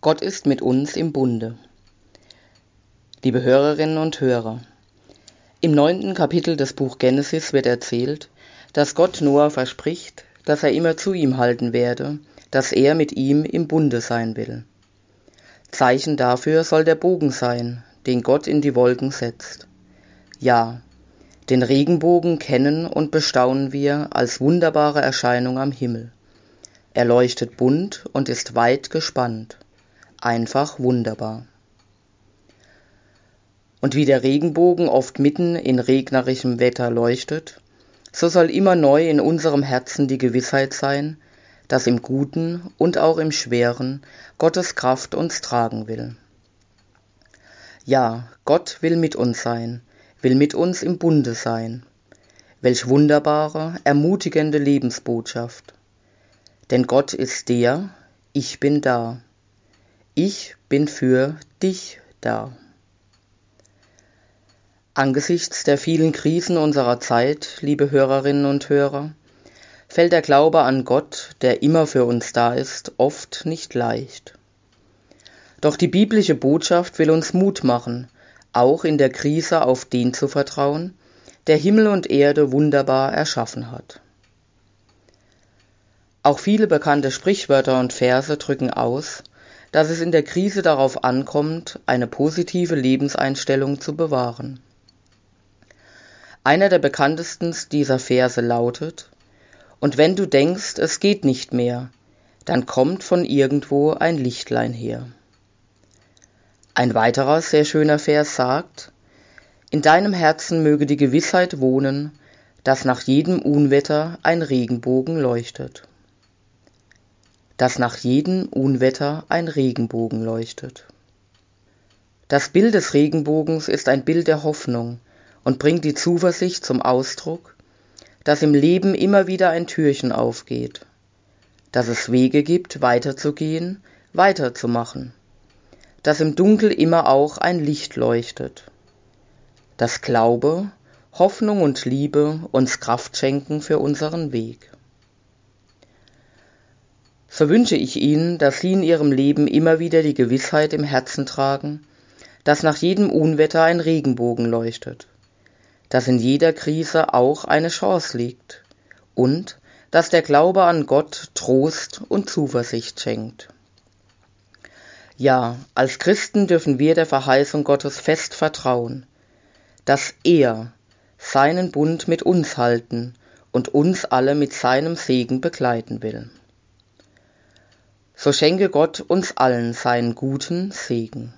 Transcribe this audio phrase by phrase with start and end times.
[0.00, 1.56] Gott ist mit uns im Bunde.
[3.24, 4.60] Liebe Hörerinnen und Hörer,
[5.60, 8.28] im neunten Kapitel des Buch Genesis wird erzählt,
[8.72, 12.20] dass Gott Noah verspricht, dass er immer zu ihm halten werde,
[12.52, 14.62] dass er mit ihm im Bunde sein will.
[15.72, 19.66] Zeichen dafür soll der Bogen sein, den Gott in die Wolken setzt.
[20.38, 20.80] Ja,
[21.50, 26.12] den Regenbogen kennen und bestaunen wir als wunderbare Erscheinung am Himmel.
[26.94, 29.58] Er leuchtet bunt und ist weit gespannt
[30.20, 31.46] einfach wunderbar.
[33.80, 37.60] Und wie der Regenbogen oft mitten in regnerischem Wetter leuchtet,
[38.12, 41.18] so soll immer neu in unserem Herzen die Gewissheit sein,
[41.68, 44.02] dass im Guten und auch im Schweren
[44.38, 46.16] Gottes Kraft uns tragen will.
[47.84, 49.82] Ja, Gott will mit uns sein,
[50.20, 51.84] will mit uns im Bunde sein.
[52.60, 55.74] Welch wunderbare, ermutigende Lebensbotschaft.
[56.70, 57.90] Denn Gott ist der,
[58.32, 59.20] ich bin da.
[60.20, 62.50] Ich bin für dich da.
[64.92, 69.12] Angesichts der vielen Krisen unserer Zeit, liebe Hörerinnen und Hörer,
[69.86, 74.34] fällt der Glaube an Gott, der immer für uns da ist, oft nicht leicht.
[75.60, 78.08] Doch die biblische Botschaft will uns Mut machen,
[78.52, 80.94] auch in der Krise auf den zu vertrauen,
[81.46, 84.00] der Himmel und Erde wunderbar erschaffen hat.
[86.24, 89.22] Auch viele bekannte Sprichwörter und Verse drücken aus,
[89.72, 94.60] dass es in der Krise darauf ankommt, eine positive Lebenseinstellung zu bewahren.
[96.44, 99.10] Einer der bekanntesten dieser Verse lautet,
[99.80, 101.90] Und wenn du denkst, es geht nicht mehr,
[102.44, 105.06] dann kommt von irgendwo ein Lichtlein her.
[106.74, 108.92] Ein weiterer sehr schöner Vers sagt,
[109.70, 112.12] In deinem Herzen möge die Gewissheit wohnen,
[112.64, 115.82] dass nach jedem Unwetter ein Regenbogen leuchtet
[117.58, 120.86] dass nach jedem Unwetter ein Regenbogen leuchtet.
[122.28, 125.00] Das Bild des Regenbogens ist ein Bild der Hoffnung
[125.44, 127.56] und bringt die Zuversicht zum Ausdruck,
[128.22, 130.86] dass im Leben immer wieder ein Türchen aufgeht,
[131.72, 133.82] dass es Wege gibt, weiterzugehen,
[134.12, 135.12] weiterzumachen,
[136.02, 138.64] dass im Dunkel immer auch ein Licht leuchtet,
[139.76, 140.70] dass Glaube,
[141.12, 144.70] Hoffnung und Liebe uns Kraft schenken für unseren Weg.
[147.30, 151.26] So wünsche ich Ihnen, dass Sie in Ihrem Leben immer wieder die Gewissheit im Herzen
[151.26, 151.84] tragen,
[152.42, 155.06] dass nach jedem Unwetter ein Regenbogen leuchtet,
[155.90, 158.62] dass in jeder Krise auch eine Chance liegt
[159.14, 159.58] und
[159.90, 163.48] dass der Glaube an Gott Trost und Zuversicht schenkt.
[165.18, 169.06] Ja, als Christen dürfen wir der Verheißung Gottes fest vertrauen,
[169.84, 170.72] dass er
[171.18, 173.14] seinen Bund mit uns halten
[173.52, 176.30] und uns alle mit seinem Segen begleiten will
[178.18, 181.32] so schenke Gott uns allen seinen guten Segen.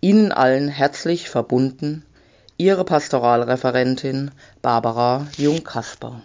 [0.00, 2.06] Ihnen allen herzlich verbunden
[2.56, 4.30] Ihre Pastoralreferentin
[4.62, 6.22] Barbara Jung-Kasper